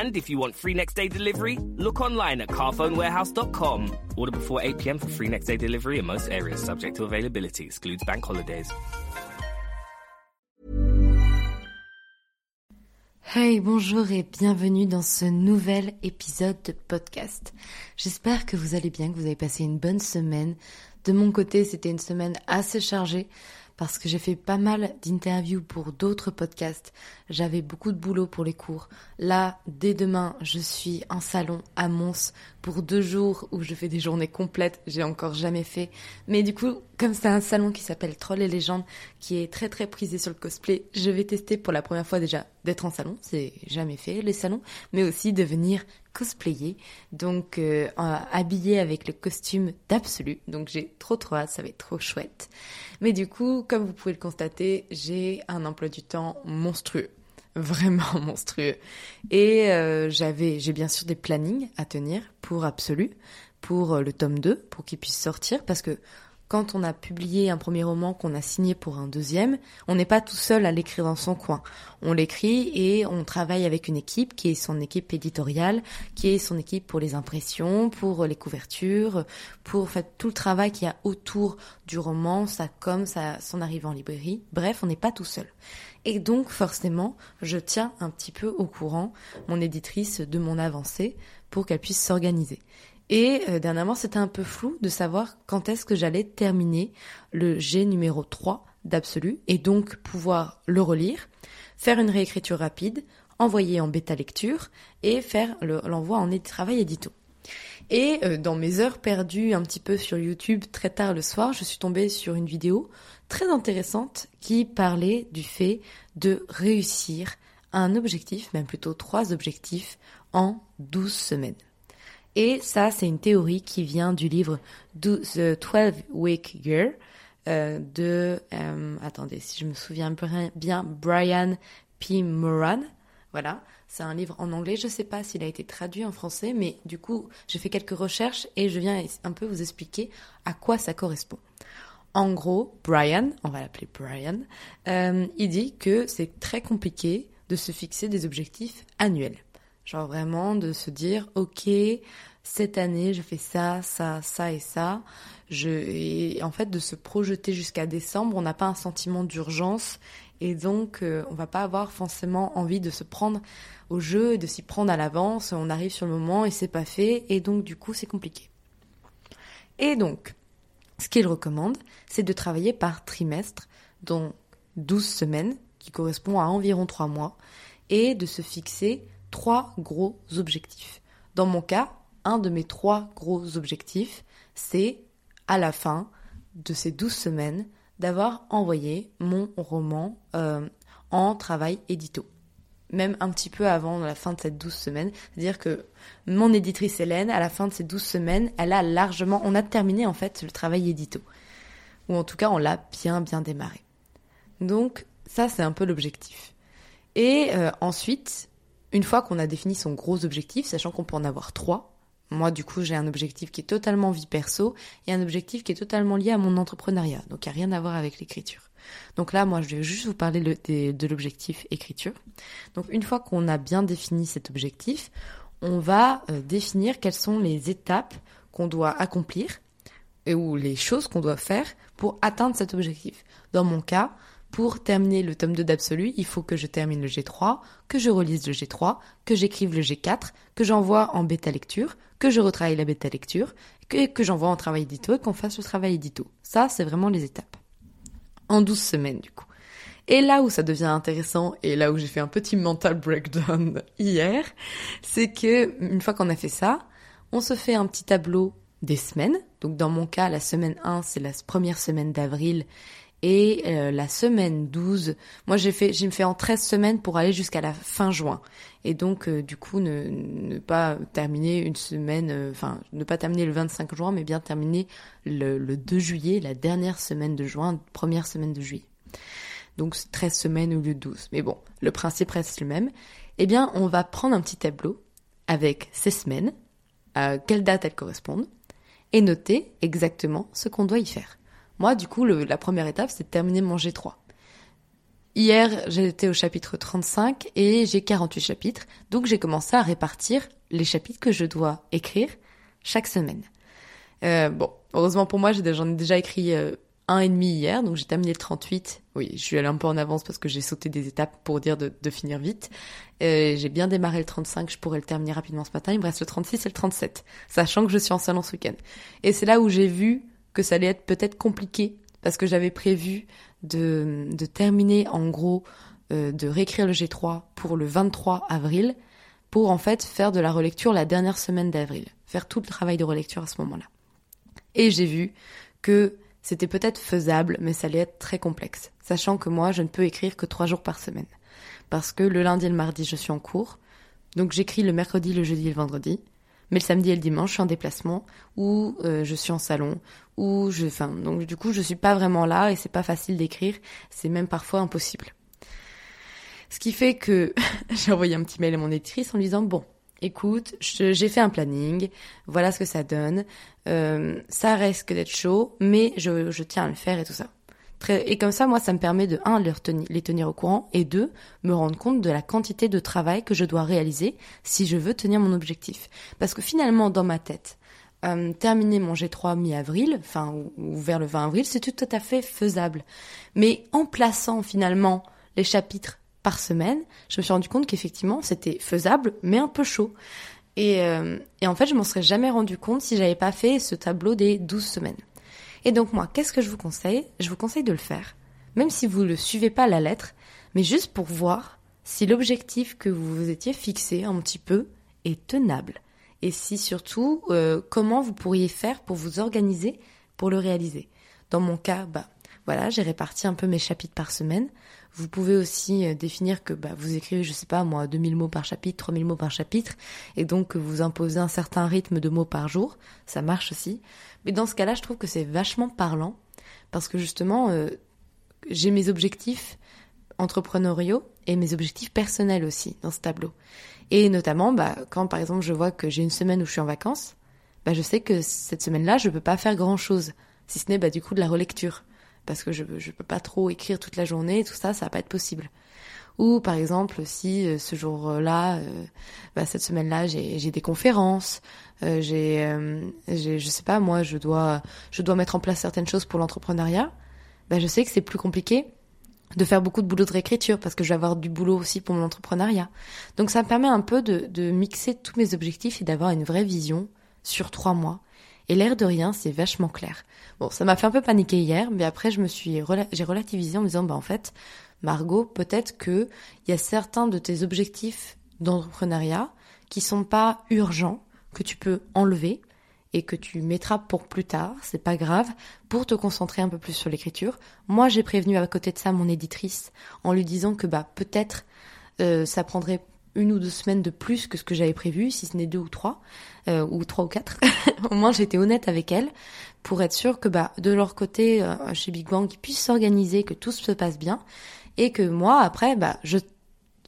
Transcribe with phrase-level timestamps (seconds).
[0.00, 3.80] And if you want free next day delivery, look online at carphonewarehouse.com.
[4.16, 7.64] Order before 8 pm for free next day delivery in most areas, subject to availability,
[7.64, 8.72] excludes bank holidays.
[13.20, 17.52] Hey, bonjour et bienvenue dans ce nouvel épisode de podcast.
[17.98, 20.56] J'espère que vous allez bien, que vous avez passé une bonne semaine.
[21.04, 23.28] De mon côté, c'était une semaine assez chargée
[23.80, 26.92] parce que j'ai fait pas mal d'interviews pour d'autres podcasts.
[27.30, 28.90] J'avais beaucoup de boulot pour les cours.
[29.18, 33.88] Là, dès demain, je suis en salon à Mons pour deux jours où je fais
[33.88, 34.80] des journées complètes.
[34.86, 35.90] J'ai encore jamais fait.
[36.28, 38.84] Mais du coup, comme c'est un salon qui s'appelle Troll et Légendes,
[39.18, 42.20] qui est très très prisé sur le cosplay, je vais tester pour la première fois
[42.20, 43.16] déjà d'être en salon.
[43.22, 44.60] C'est jamais fait les salons,
[44.92, 46.76] mais aussi de venir cosplayer,
[47.12, 50.40] donc euh, habillé avec le costume d'absolu.
[50.48, 52.50] Donc j'ai trop trop hâte, ça va être trop chouette.
[53.00, 57.10] Mais du coup, comme vous pouvez le constater, j'ai un emploi du temps monstrueux,
[57.56, 58.76] vraiment monstrueux.
[59.30, 63.10] Et euh, j'avais, j'ai bien sûr des plannings à tenir pour absolu,
[63.60, 65.98] pour euh, le tome 2, pour qu'il puisse sortir, parce que
[66.50, 69.56] quand on a publié un premier roman qu'on a signé pour un deuxième,
[69.86, 71.62] on n'est pas tout seul à l'écrire dans son coin.
[72.02, 75.80] On l'écrit et on travaille avec une équipe qui est son équipe éditoriale,
[76.16, 79.26] qui est son équipe pour les impressions, pour les couvertures,
[79.62, 83.60] pour fait, tout le travail qu'il y a autour du roman, sa com, sa, son
[83.60, 84.42] arrivée en librairie.
[84.52, 85.46] Bref, on n'est pas tout seul.
[86.04, 89.12] Et donc forcément, je tiens un petit peu au courant
[89.46, 91.16] mon éditrice de mon avancée
[91.50, 92.58] pour qu'elle puisse s'organiser.
[93.10, 96.92] Et euh, dernièrement, c'était un peu flou de savoir quand est-ce que j'allais terminer
[97.32, 101.28] le G numéro 3 d'Absolu et donc pouvoir le relire,
[101.76, 103.04] faire une réécriture rapide,
[103.40, 104.68] envoyer en bêta lecture
[105.02, 107.10] et faire l'envoi en travail édito.
[107.90, 111.52] Et euh, dans mes heures perdues un petit peu sur YouTube très tard le soir,
[111.52, 112.90] je suis tombée sur une vidéo
[113.28, 115.80] très intéressante qui parlait du fait
[116.14, 117.34] de réussir
[117.72, 119.98] un objectif, même plutôt trois objectifs,
[120.32, 121.54] en 12 semaines.
[122.36, 124.58] Et ça, c'est une théorie qui vient du livre
[125.00, 126.92] The 12 Week Year
[127.48, 130.14] euh, de, euh, attendez, si je me souviens
[130.54, 131.56] bien, Brian
[131.98, 132.22] P.
[132.22, 132.80] Moran.
[133.32, 134.76] Voilà, c'est un livre en anglais.
[134.76, 137.70] Je ne sais pas s'il a été traduit en français, mais du coup, j'ai fait
[137.70, 140.10] quelques recherches et je viens un peu vous expliquer
[140.44, 141.38] à quoi ça correspond.
[142.12, 144.40] En gros, Brian, on va l'appeler Brian,
[144.88, 149.36] euh, il dit que c'est très compliqué de se fixer des objectifs annuels.
[149.84, 151.68] Genre vraiment de se dire, ok,
[152.42, 155.02] cette année je fais ça, ça, ça et ça.
[155.50, 159.98] Je, et en fait de se projeter jusqu'à décembre, on n'a pas un sentiment d'urgence
[160.40, 163.40] et donc euh, on va pas avoir forcément envie de se prendre
[163.88, 165.52] au jeu et de s'y prendre à l'avance.
[165.52, 168.50] On arrive sur le moment et c'est pas fait et donc du coup c'est compliqué.
[169.80, 170.34] Et donc,
[170.98, 173.66] ce qu'il recommande, c'est de travailler par trimestre,
[174.02, 174.34] dont
[174.76, 177.38] 12 semaines, qui correspond à environ 3 mois,
[177.88, 181.00] et de se fixer trois gros objectifs.
[181.34, 181.92] Dans mon cas,
[182.24, 184.24] un de mes trois gros objectifs,
[184.54, 185.00] c'est
[185.48, 186.08] à la fin
[186.54, 187.66] de ces douze semaines
[187.98, 190.68] d'avoir envoyé mon roman euh,
[191.10, 192.26] en travail édito.
[192.92, 195.12] Même un petit peu avant la fin de cette douze semaines.
[195.32, 195.86] C'est-à-dire que
[196.26, 199.62] mon éditrice Hélène, à la fin de ces douze semaines, elle a largement, on a
[199.62, 201.20] terminé en fait le travail édito.
[202.08, 203.80] Ou en tout cas, on l'a bien bien démarré.
[204.60, 206.54] Donc ça, c'est un peu l'objectif.
[207.14, 208.49] Et euh, ensuite,
[208.92, 211.96] une fois qu'on a défini son gros objectif, sachant qu'on peut en avoir trois,
[212.30, 214.74] moi du coup j'ai un objectif qui est totalement vie perso
[215.06, 217.72] et un objectif qui est totalement lié à mon entrepreneuriat, donc il n'y a rien
[217.72, 218.70] à voir avec l'écriture.
[219.16, 222.12] Donc là, moi, je vais juste vous parler de, l'objectif écriture.
[222.74, 225.10] Donc une fois qu'on a bien défini cet objectif,
[225.62, 228.14] on va euh, définir quelles sont les étapes
[228.52, 229.60] qu'on doit accomplir
[230.26, 231.66] et ou les choses qu'on doit faire
[231.96, 233.24] pour atteindre cet objectif.
[233.52, 234.12] Dans mon cas,
[234.50, 238.10] pour terminer le tome 2 d'Absolu, il faut que je termine le G3, que je
[238.10, 242.76] relise le G3, que j'écrive le G4, que j'envoie en bêta lecture, que je retravaille
[242.76, 243.54] la bêta lecture,
[243.88, 246.26] que, que j'envoie en travail édito et qu'on fasse le travail édito.
[246.42, 247.56] Ça, c'est vraiment les étapes.
[248.48, 249.46] En 12 semaines, du coup.
[250.08, 253.80] Et là où ça devient intéressant, et là où j'ai fait un petit mental breakdown
[253.98, 254.44] hier,
[255.02, 256.80] c'est que, une fois qu'on a fait ça,
[257.30, 259.38] on se fait un petit tableau des semaines.
[259.60, 262.64] Donc dans mon cas, la semaine 1, c'est la première semaine d'avril
[263.22, 265.14] et euh, la semaine 12,
[265.46, 268.40] moi j'ai fait, j'ai me fait en 13 semaines pour aller jusqu'à la fin juin.
[268.84, 273.18] Et donc euh, du coup ne, ne, pas terminer une semaine, euh, enfin ne pas
[273.18, 274.86] terminer le 25 juin, mais bien terminer
[275.26, 278.86] le, le 2 juillet, la dernière semaine de juin, première semaine de juillet.
[279.76, 281.28] Donc 13 semaines au lieu de 12.
[281.32, 282.90] Mais bon, le principe reste le même.
[283.38, 285.02] Eh bien, on va prendre un petit tableau
[285.46, 286.52] avec ces semaines,
[287.14, 288.46] à quelle date elles correspondent,
[289.12, 291.39] et noter exactement ce qu'on doit y faire.
[291.80, 294.12] Moi, du coup, la première étape, c'est de terminer mon G3.
[295.34, 300.84] Hier, j'étais au chapitre 35 et j'ai 48 chapitres, donc j'ai commencé à répartir les
[300.84, 302.28] chapitres que je dois écrire
[302.84, 303.42] chaque semaine.
[304.24, 306.72] Euh, bon, heureusement pour moi, j'en ai déjà écrit euh,
[307.08, 309.02] un et demi hier, donc j'ai terminé le 38.
[309.14, 311.60] Oui, je suis allée un peu en avance parce que j'ai sauté des étapes pour
[311.60, 312.68] dire de, de finir vite.
[313.22, 315.94] Euh, j'ai bien démarré le 35, je pourrais le terminer rapidement ce matin.
[315.94, 318.52] Il me reste le 36 et le 37, sachant que je suis en salon ce
[318.52, 318.74] week-end.
[319.22, 322.70] Et c'est là où j'ai vu que ça allait être peut-être compliqué parce que j'avais
[322.70, 323.26] prévu
[323.62, 325.64] de, de, terminer en gros,
[326.12, 328.94] euh, de réécrire le G3 pour le 23 avril
[329.50, 332.96] pour en fait faire de la relecture la dernière semaine d'avril, faire tout le travail
[332.96, 333.84] de relecture à ce moment-là.
[334.74, 335.32] Et j'ai vu
[335.82, 339.88] que c'était peut-être faisable, mais ça allait être très complexe, sachant que moi, je ne
[339.88, 341.26] peux écrire que trois jours par semaine.
[341.90, 343.78] Parce que le lundi et le mardi, je suis en cours,
[344.36, 346.20] donc j'écris le mercredi, le jeudi et le vendredi,
[346.70, 348.24] mais le samedi et le dimanche, je suis en déplacement,
[348.56, 349.98] ou euh, je suis en salon,
[350.36, 350.86] ou je...
[350.86, 353.74] Enfin, donc du coup, je suis pas vraiment là, et c'est pas facile d'écrire,
[354.10, 355.26] c'est même parfois impossible.
[356.70, 357.52] Ce qui fait que
[357.90, 359.84] j'ai envoyé un petit mail à mon éditrice en lui disant, bon,
[360.22, 362.08] écoute, j'ai fait un planning,
[362.46, 363.44] voilà ce que ça donne,
[363.88, 367.48] euh, ça risque d'être chaud, mais je, je, tiens à le faire et tout ça.
[368.08, 370.88] Et comme ça, moi, ça me permet de, un, les, retenir, les tenir au courant,
[370.92, 371.32] et deux,
[371.62, 375.14] me rendre compte de la quantité de travail que je dois réaliser si je veux
[375.14, 376.08] tenir mon objectif.
[376.38, 377.78] Parce que finalement, dans ma tête,
[378.24, 382.08] euh, terminer mon G3 mi-avril, enfin, ou, ou, vers le 20 avril, c'est tout, tout
[382.12, 383.02] à fait faisable.
[383.54, 385.22] Mais en plaçant finalement
[385.56, 389.84] les chapitres par semaine, je me suis rendu compte qu'effectivement c'était faisable, mais un peu
[389.84, 390.12] chaud.
[390.76, 393.78] Et, euh, et en fait, je m'en serais jamais rendu compte si j'avais pas fait
[393.78, 395.16] ce tableau des 12 semaines.
[395.84, 397.26] Et donc moi, qu'est-ce que je vous conseille?
[397.38, 398.36] Je vous conseille de le faire,
[398.76, 400.34] même si vous ne le suivez pas à la lettre,
[400.74, 404.88] mais juste pour voir si l'objectif que vous vous étiez fixé un petit peu
[405.24, 406.00] est tenable.
[406.42, 410.00] Et si surtout, euh, comment vous pourriez faire pour vous organiser
[410.36, 411.08] pour le réaliser?
[411.50, 412.28] Dans mon cas, bah
[412.66, 414.68] voilà, j'ai réparti un peu mes chapitres par semaine.
[415.14, 418.48] Vous pouvez aussi euh, définir que bah, vous écrivez, je sais pas moi, 2000 mots
[418.48, 419.94] par chapitre, 3000 mots par chapitre,
[420.36, 422.96] et donc vous imposez un certain rythme de mots par jour.
[423.26, 424.00] Ça marche aussi.
[424.44, 426.36] Mais dans ce cas-là, je trouve que c'est vachement parlant,
[426.90, 427.88] parce que justement, euh,
[428.68, 429.78] j'ai mes objectifs
[430.38, 433.52] entrepreneuriaux et mes objectifs personnels aussi dans ce tableau.
[434.10, 436.80] Et notamment, bah, quand par exemple je vois que j'ai une semaine où je suis
[436.80, 437.36] en vacances,
[437.84, 440.32] bah, je sais que cette semaine-là, je peux pas faire grand-chose,
[440.66, 442.04] si ce n'est du coup de la relecture
[442.50, 445.10] parce que je je peux pas trop écrire toute la journée, tout ça, ça va
[445.10, 445.70] pas être possible.
[446.36, 449.04] Ou par exemple, si euh, ce jour-là, euh,
[449.54, 451.60] bah, cette semaine-là, j'ai des conférences,
[452.02, 454.82] euh, j'ai, euh, je sais pas, moi, je dois,
[455.12, 457.12] je dois mettre en place certaines choses pour l'entrepreneuriat.
[457.68, 458.84] Bah, je sais que c'est plus compliqué
[459.56, 462.00] de faire beaucoup de boulot de réécriture parce que je vais avoir du boulot aussi
[462.00, 462.88] pour mon entrepreneuriat.
[463.36, 466.64] Donc ça me permet un peu de mixer tous mes objectifs et d'avoir une vraie
[466.64, 467.06] vision
[467.44, 468.20] sur trois mois
[468.70, 470.24] et l'air de rien, c'est vachement clair.
[470.60, 473.76] Bon, ça m'a fait un peu paniquer hier, mais après je me suis j'ai relativisé
[473.76, 474.52] en me disant bah en fait,
[475.02, 476.28] Margot, peut-être que
[476.66, 479.50] il y a certains de tes objectifs d'entrepreneuriat
[479.88, 482.62] qui sont pas urgents, que tu peux enlever
[483.12, 485.48] et que tu mettras pour plus tard, c'est pas grave,
[485.88, 487.58] pour te concentrer un peu plus sur l'écriture.
[487.88, 489.90] Moi, j'ai prévenu à côté de ça mon éditrice
[490.22, 491.64] en lui disant que bah peut-être
[492.20, 493.00] euh, ça prendrait
[493.34, 495.78] une ou deux semaines de plus que ce que j'avais prévu, si ce n'est deux
[495.78, 496.20] ou trois,
[496.68, 497.58] euh, ou trois ou quatre.
[498.10, 499.28] Au moins, j'étais honnête avec elle
[499.82, 503.44] pour être sûre que bah de leur côté, euh, chez Big Bang, ils puissent s'organiser,
[503.44, 504.40] que tout se passe bien,
[504.96, 506.38] et que moi, après, bah je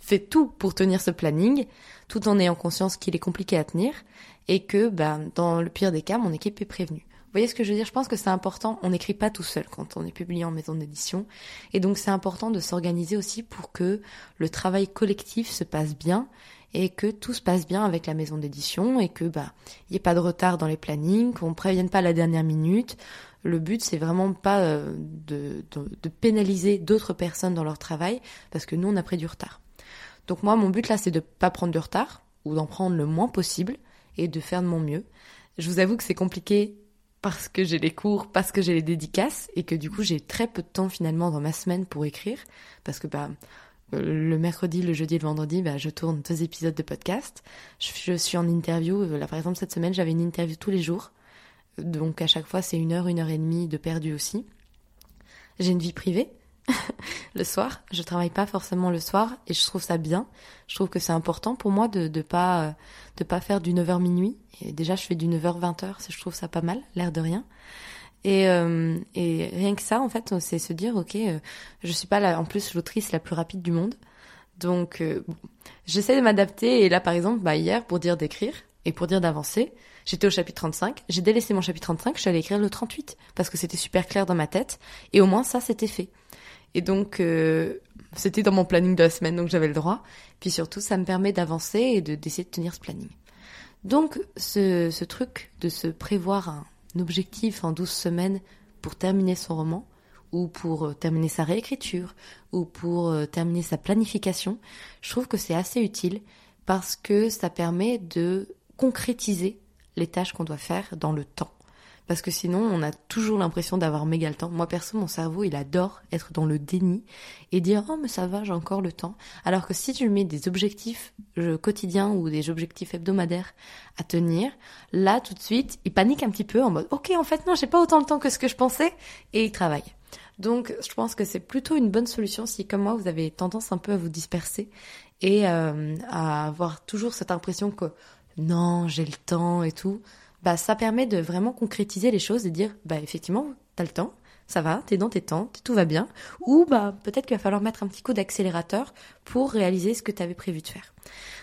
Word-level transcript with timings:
fais 0.01 0.19
tout 0.19 0.47
pour 0.47 0.75
tenir 0.75 1.01
ce 1.01 1.11
planning, 1.11 1.67
tout 2.09 2.29
en 2.29 2.39
ayant 2.39 2.55
conscience 2.55 2.97
qu'il 2.97 3.15
est 3.15 3.21
compliqué 3.21 3.57
à 3.57 3.65
tenir, 3.65 3.93
et 4.49 4.65
que 4.65 4.89
bah 4.89 5.19
dans 5.35 5.61
le 5.61 5.71
pire 5.71 5.93
des 5.93 6.03
cas, 6.03 6.19
mon 6.19 6.33
équipe 6.33 6.61
est 6.61 6.67
prévenue. 6.67 7.07
Vous 7.33 7.39
voyez 7.39 7.49
ce 7.49 7.55
que 7.55 7.65
je 7.65 7.71
veux 7.71 7.77
dire? 7.77 7.87
Je 7.87 7.93
pense 7.93 8.09
que 8.09 8.17
c'est 8.17 8.29
important. 8.29 8.79
On 8.83 8.91
n'écrit 8.91 9.15
pas 9.15 9.31
tout 9.31 9.43
seul 9.43 9.65
quand 9.67 9.97
on 9.97 10.05
est 10.05 10.13
publié 10.13 10.45
en 10.45 10.51
maison 10.51 10.75
d'édition. 10.75 11.25
Et 11.73 11.81
donc 11.81 11.97
c'est 11.97 12.11
important 12.11 12.51
de 12.51 12.61
s'organiser 12.61 13.17
aussi 13.17 13.43
pour 13.43 13.73
que 13.73 14.03
le 14.37 14.49
travail 14.51 14.87
collectif 14.87 15.49
se 15.49 15.65
passe 15.65 15.97
bien 15.97 16.29
et 16.75 16.91
que 16.91 17.11
tout 17.11 17.33
se 17.33 17.41
passe 17.41 17.67
bien 17.67 17.87
avec 17.87 18.07
la 18.07 18.13
maison 18.13 18.37
d'édition 18.37 19.01
et 19.01 19.09
que 19.09 19.25
bah 19.25 19.55
il 19.89 19.93
n'y 19.93 19.97
ait 19.97 20.01
pas 20.01 20.13
de 20.13 20.19
retard 20.19 20.59
dans 20.59 20.67
les 20.67 20.77
plannings, 20.77 21.33
qu'on 21.33 21.55
prévienne 21.55 21.89
pas 21.89 21.99
à 21.99 22.03
la 22.03 22.13
dernière 22.13 22.45
minute. 22.45 22.99
Le 23.45 23.59
but 23.59 23.83
c'est 23.83 23.97
vraiment 23.97 24.35
pas 24.35 24.59
euh, 24.61 24.95
de, 24.99 25.65
de, 25.71 26.09
pénaliser 26.11 26.77
d'autres 26.77 27.15
personnes 27.15 27.55
dans 27.55 27.65
leur 27.65 27.79
travail 27.79 28.21
parce 28.51 28.67
que 28.67 28.77
nous 28.77 28.89
on 28.89 28.97
a 28.97 29.03
pris 29.03 29.17
du 29.17 29.27
retard. 29.27 29.63
Donc 30.27 30.43
moi 30.43 30.55
mon 30.55 30.69
but 30.69 30.87
là 30.91 30.99
c'est 30.99 31.11
de 31.11 31.21
pas 31.21 31.51
prendre 31.51 31.73
de 31.73 31.79
retard 31.79 32.27
ou 32.45 32.55
d'en 32.55 32.67
prendre 32.67 32.95
le 32.95 33.07
moins 33.07 33.29
possible 33.29 33.79
et 34.19 34.29
de 34.29 34.41
faire 34.41 34.61
de 34.61 34.69
mon 34.69 34.81
mieux. 34.81 35.07
Je 35.57 35.71
vous 35.71 35.79
avoue 35.79 35.97
que 35.97 36.05
c'est 36.05 36.15
compliqué 36.15 36.77
parce 37.23 37.49
que 37.49 37.65
j'ai 37.65 37.79
les 37.79 37.93
cours, 37.93 38.31
parce 38.31 38.53
que 38.53 38.61
j'ai 38.61 38.75
les 38.75 38.83
dédicaces 38.83 39.49
et 39.57 39.63
que 39.63 39.75
du 39.75 39.91
coup 39.91 40.03
j'ai 40.03 40.21
très 40.21 40.47
peu 40.47 40.63
de 40.63 40.69
temps 40.69 40.89
finalement 40.89 41.31
dans 41.31 41.41
ma 41.41 41.53
semaine 41.53 41.87
pour 41.87 42.05
écrire 42.05 42.39
parce 42.85 42.99
que 42.99 43.07
bah 43.07 43.31
le 43.93 44.39
mercredi, 44.39 44.83
le 44.83 44.93
jeudi 44.93 45.17
et 45.17 45.19
le 45.19 45.25
vendredi, 45.25 45.63
bah, 45.63 45.77
je 45.77 45.91
tourne 45.91 46.23
deux 46.23 46.43
épisodes 46.43 46.75
de 46.75 46.83
podcast. 46.83 47.43
Je, 47.79 48.15
suis 48.15 48.39
en 48.39 48.49
interview. 48.49 49.05
Là, 49.05 49.27
par 49.27 49.39
exemple, 49.39 49.59
cette 49.59 49.73
semaine, 49.73 49.93
j'avais 49.93 50.13
une 50.13 50.21
interview 50.21 50.57
tous 50.57 50.71
les 50.71 50.81
jours. 50.81 51.13
Donc, 51.79 52.23
à 52.23 52.27
chaque 52.27 52.47
fois, 52.47 52.63
c'est 52.63 52.79
une 52.79 52.93
heure, 52.93 53.09
une 53.09 53.21
heure 53.21 53.29
et 53.29 53.39
demie 53.39 53.69
de 53.69 53.77
perdu 53.77 54.15
aussi. 54.15 54.47
J'ai 55.59 55.73
une 55.73 55.79
vie 55.79 55.93
privée. 55.93 56.31
le 57.35 57.45
soir, 57.45 57.83
je 57.91 58.03
travaille 58.03 58.31
pas 58.31 58.47
forcément 58.47 58.91
le 58.91 59.01
soir 59.01 59.37
et 59.47 59.55
je 59.55 59.65
trouve 59.65 59.83
ça 59.83 59.99
bien. 59.99 60.27
Je 60.69 60.75
trouve 60.77 60.89
que 60.89 60.99
c'est 60.99 61.13
important 61.13 61.57
pour 61.57 61.71
moi 61.71 61.89
de 61.89 62.09
de 62.09 62.23
pas 62.23 62.75
de 63.17 63.25
pas 63.25 63.41
faire 63.41 63.61
du 63.61 63.73
9h 63.73 64.01
minuit. 64.01 64.37
Et 64.61 64.73
déjà, 64.73 64.97
je 64.97 65.03
fais 65.03 65.15
du 65.15 65.27
9h 65.27 65.61
20h, 65.61 65.95
je 66.09 66.21
trouve 66.21 66.35
ça 66.35 66.49
pas 66.49 66.63
mal, 66.63 66.81
l'air 66.95 67.13
de 67.13 67.21
rien. 67.21 67.45
Et, 68.25 68.49
euh, 68.49 68.99
et 69.15 69.51
rien 69.53 69.75
que 69.75 69.83
ça, 69.83 70.01
en 70.01 70.09
fait, 70.09 70.39
c'est 70.39 70.59
se 70.59 70.73
dire, 70.73 70.97
ok, 70.97 71.17
euh, 71.17 71.39
je 71.83 71.93
suis 71.93 72.07
pas 72.07 72.21
la, 72.21 72.39
en 72.39 72.45
plus 72.45 72.75
l'autrice 72.75 73.11
la 73.13 73.19
plus 73.19 73.35
rapide 73.35 73.63
du 73.63 73.73
monde, 73.73 73.97
donc 74.59 75.01
euh, 75.01 75.25
j'essaie 75.87 76.17
de 76.17 76.21
m'adapter. 76.21 76.85
Et 76.85 76.89
là, 76.89 77.01
par 77.01 77.15
exemple, 77.15 77.41
bah, 77.41 77.57
hier, 77.57 77.85
pour 77.85 77.99
dire 77.99 78.17
d'écrire 78.17 78.55
et 78.85 78.93
pour 78.93 79.09
dire 79.09 79.21
d'avancer, 79.21 79.73
j'étais 80.05 80.27
au 80.27 80.31
chapitre 80.31 80.61
35, 80.63 81.03
j'ai 81.09 81.21
délaissé 81.21 81.53
mon 81.53 81.63
chapitre 81.63 81.87
35, 81.87 82.17
je 82.17 82.21
suis 82.21 82.31
allée 82.31 82.39
écrire 82.39 82.59
le 82.59 82.71
38 82.71 83.17
parce 83.35 83.51
que 83.51 83.57
c'était 83.57 83.77
super 83.77 84.07
clair 84.07 84.25
dans 84.25 84.37
ma 84.37 84.47
tête. 84.47 84.79
Et 85.13 85.21
au 85.21 85.27
moins 85.27 85.43
ça, 85.43 85.61
c'était 85.61 85.89
fait. 85.89 86.09
Et 86.75 86.81
donc 86.81 87.21
euh, 87.21 87.79
c'était 88.15 88.43
dans 88.43 88.53
mon 88.53 88.65
planning 88.65 88.95
de 88.95 89.03
la 89.03 89.11
semaine, 89.11 89.37
donc 89.37 89.49
j'avais 89.49 89.69
le 89.69 89.75
droit. 89.75 90.03
Puis 90.41 90.51
surtout, 90.51 90.81
ça 90.81 90.97
me 90.97 91.05
permet 91.05 91.33
d'avancer 91.33 91.81
et 91.81 92.01
de 92.01 92.15
d'essayer 92.15 92.45
de 92.45 92.51
tenir 92.51 92.75
ce 92.75 92.81
planning. 92.81 93.09
Donc 93.85 94.21
ce, 94.37 95.05
truc 95.05 95.51
de 95.61 95.69
se 95.69 95.89
prévoir 95.89 96.49
un 96.49 96.65
objectif 97.01 97.65
en 97.65 97.73
12 97.73 97.91
semaines 97.91 98.41
pour 98.81 98.97
terminer 98.97 99.35
son 99.35 99.57
roman, 99.57 99.89
ou 100.31 100.49
pour 100.49 100.87
euh, 100.87 100.95
terminer 100.95 101.29
sa 101.29 101.45
réécriture, 101.45 102.15
ou 102.53 102.65
pour 102.65 103.11
euh, 103.11 103.27
terminer 103.27 103.63
sa 103.63 103.79
planification, 103.79 104.59
je 105.01 105.11
trouve 105.11 105.29
que 105.29 105.37
c'est 105.37 105.55
assez 105.55 105.81
utile 105.81 106.21
parce 106.65 106.97
que 106.97 107.29
ça 107.29 107.51
permet 107.51 107.99
de 107.99 108.49
concrétiser 108.77 109.59
les 109.97 110.07
tâches 110.07 110.33
qu'on 110.33 110.45
doit 110.45 110.57
faire 110.57 110.97
dans 110.97 111.13
le 111.13 111.25
temps 111.25 111.53
parce 112.13 112.21
que 112.21 112.31
sinon 112.31 112.59
on 112.59 112.83
a 112.83 112.93
toujours 112.93 113.39
l'impression 113.39 113.79
d'avoir 113.79 114.05
méga 114.05 114.29
le 114.29 114.35
temps. 114.35 114.51
Moi 114.51 114.67
perso, 114.67 114.99
mon 114.99 115.07
cerveau, 115.07 115.45
il 115.45 115.57
adore 115.57 116.03
être 116.13 116.31
dans 116.35 116.45
le 116.45 116.59
déni 116.59 117.05
et 117.53 117.63
dire 117.63 117.85
"Oh 117.89 117.97
mais 117.97 118.07
ça 118.07 118.27
va, 118.27 118.45
j'ai 118.45 118.53
encore 118.53 118.83
le 118.83 118.93
temps." 118.93 119.17
Alors 119.47 119.67
que 119.67 119.73
si 119.73 119.95
tu 119.95 120.11
mets 120.11 120.25
des 120.25 120.47
objectifs 120.47 121.15
quotidiens 121.63 122.11
ou 122.11 122.29
des 122.29 122.51
objectifs 122.51 122.93
hebdomadaires 122.93 123.55
à 123.97 124.03
tenir, 124.03 124.53
là 124.93 125.23
tout 125.23 125.33
de 125.33 125.39
suite, 125.39 125.79
il 125.87 125.93
panique 125.95 126.23
un 126.23 126.29
petit 126.29 126.45
peu 126.45 126.63
en 126.63 126.69
mode 126.69 126.87
"OK, 126.91 127.13
en 127.17 127.25
fait 127.25 127.47
non, 127.47 127.55
j'ai 127.55 127.67
pas 127.67 127.81
autant 127.81 128.03
de 128.03 128.05
temps 128.05 128.19
que 128.19 128.29
ce 128.29 128.39
que 128.39 128.47
je 128.47 128.57
pensais" 128.57 128.93
et 129.33 129.47
il 129.47 129.51
travaille. 129.51 129.95
Donc, 130.39 130.75
je 130.87 130.93
pense 130.93 131.15
que 131.15 131.25
c'est 131.25 131.41
plutôt 131.41 131.77
une 131.77 131.89
bonne 131.89 132.07
solution 132.07 132.45
si, 132.45 132.67
comme 132.67 132.83
moi, 132.83 132.95
vous 132.95 133.09
avez 133.09 133.31
tendance 133.31 133.73
un 133.73 133.79
peu 133.79 133.93
à 133.93 133.97
vous 133.97 134.11
disperser 134.11 134.69
et 135.23 135.49
euh, 135.49 135.97
à 136.11 136.47
avoir 136.47 136.85
toujours 136.85 137.15
cette 137.15 137.31
impression 137.31 137.71
que 137.71 137.87
non, 138.37 138.87
j'ai 138.87 139.07
le 139.07 139.17
temps 139.25 139.63
et 139.63 139.73
tout 139.73 140.03
bah 140.43 140.57
ça 140.57 140.77
permet 140.77 141.07
de 141.07 141.19
vraiment 141.19 141.53
concrétiser 141.53 142.11
les 142.11 142.19
choses 142.19 142.47
et 142.47 142.51
dire 142.51 142.75
bah 142.85 142.97
effectivement 143.03 143.47
t'as 143.77 143.85
le 143.85 143.91
temps, 143.91 144.15
ça 144.47 144.61
va, 144.61 144.83
t'es 144.87 144.99
dans 144.99 145.09
tes 145.09 145.23
temps, 145.23 145.51
tout 145.65 145.75
va 145.75 145.85
bien, 145.85 146.09
ou 146.41 146.67
bah 146.69 146.95
peut-être 147.05 147.27
qu'il 147.27 147.37
va 147.37 147.43
falloir 147.43 147.63
mettre 147.63 147.83
un 147.83 147.87
petit 147.87 148.03
coup 148.03 148.13
d'accélérateur 148.13 148.93
pour 149.25 149.51
réaliser 149.51 149.95
ce 149.95 150.03
que 150.03 150.13
tu 150.13 150.23
avais 150.23 150.35
prévu 150.35 150.61
de 150.61 150.69
faire. 150.69 150.93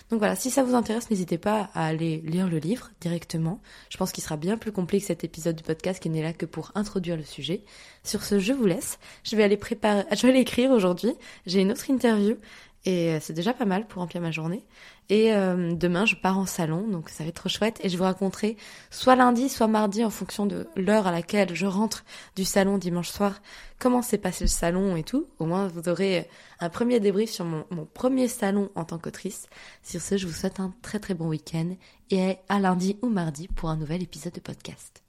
Donc 0.10 0.20
voilà, 0.20 0.36
si 0.36 0.50
ça 0.50 0.64
vous 0.64 0.74
intéresse, 0.74 1.10
n'hésitez 1.12 1.38
pas 1.38 1.70
à 1.76 1.86
aller 1.86 2.18
lire 2.26 2.48
le 2.48 2.58
livre 2.58 2.90
directement. 3.00 3.62
Je 3.90 3.98
pense 3.98 4.12
qu'il 4.12 4.24
sera 4.24 4.38
bien 4.38 4.58
plus 4.58 4.72
complet 4.72 5.00
que 5.00 5.06
cet 5.06 5.24
épisode 5.24 5.56
du 5.56 5.64
podcast 5.64 6.02
qui 6.02 6.10
n'est 6.10 6.24
là 6.24 6.34
que 6.34 6.48
pour 6.48 6.72
introduire 6.74 7.16
le 7.16 7.24
sujet. 7.24 7.64
Sur 8.04 8.24
ce, 8.24 8.40
je 8.40 8.54
vous 8.54 8.66
laisse. 8.66 8.98
Je 9.24 9.36
vais 9.36 9.44
aller 9.44 9.58
préparer, 9.58 10.04
je 10.16 10.22
vais 10.24 10.30
aller 10.30 10.42
écrire 10.42 10.72
aujourd'hui. 10.72 11.14
J'ai 11.46 11.62
une 11.62 11.72
autre 11.72 11.90
interview 11.92 12.38
et 12.86 13.14
euh, 13.14 13.20
c'est 13.22 13.34
déjà 13.34 13.54
pas 13.54 13.66
mal 13.66 13.88
pour 13.88 14.02
remplir 14.02 14.22
ma 14.22 14.32
journée. 14.32 14.64
Et 15.10 15.34
euh, 15.34 15.74
demain, 15.74 16.06
je 16.06 16.16
pars 16.16 16.38
en 16.38 16.46
salon, 16.46 16.88
donc 16.88 17.10
ça 17.10 17.24
va 17.24 17.30
être 17.30 17.36
trop 17.36 17.50
chouette. 17.50 17.80
Et 17.84 17.90
je 17.90 17.98
vous 17.98 18.04
raconterai 18.04 18.58
soit 18.90 19.16
lundi, 19.16 19.50
soit 19.50 19.68
mardi, 19.68 20.06
en 20.06 20.10
fonction 20.10 20.46
de 20.46 20.68
l'heure 20.76 21.08
à 21.08 21.12
laquelle 21.12 21.56
je 21.56 21.66
rentre 21.66 22.06
du 22.36 22.46
salon 22.46 22.78
dimanche 22.78 23.10
soir, 23.10 23.42
comment 23.80 24.02
s'est 24.02 24.18
passé 24.18 24.46
le 24.46 24.50
salon 24.50 24.96
et 24.96 25.04
tout. 25.04 25.28
Au 25.40 25.46
moins, 25.46 25.68
vous 25.68 25.90
aurez 25.90 26.30
un 26.60 26.70
premier 26.70 27.00
débrief 27.00 27.30
sur 27.30 27.46
mon, 27.46 27.66
mon 27.70 27.86
premier 27.86 28.28
salon 28.28 28.70
en 28.76 28.86
tant 28.86 28.98
qu'autrice. 28.98 29.48
Sur 29.84 30.02
ce, 30.02 30.18
je 30.18 30.28
vous 30.28 30.34
souhaite 30.34 30.60
un 30.60 30.74
très 30.82 31.00
très 31.00 31.16
bon 31.16 31.28
week-end 31.28 31.76
et 32.12 32.38
à 32.48 32.60
lundi 32.60 32.98
ou 33.02 33.10
mardi 33.10 33.48
pour 33.48 33.70
un 33.70 33.78
nouvel 33.78 34.04
épisode 34.04 34.34
de 34.34 34.40
podcast. 34.40 35.09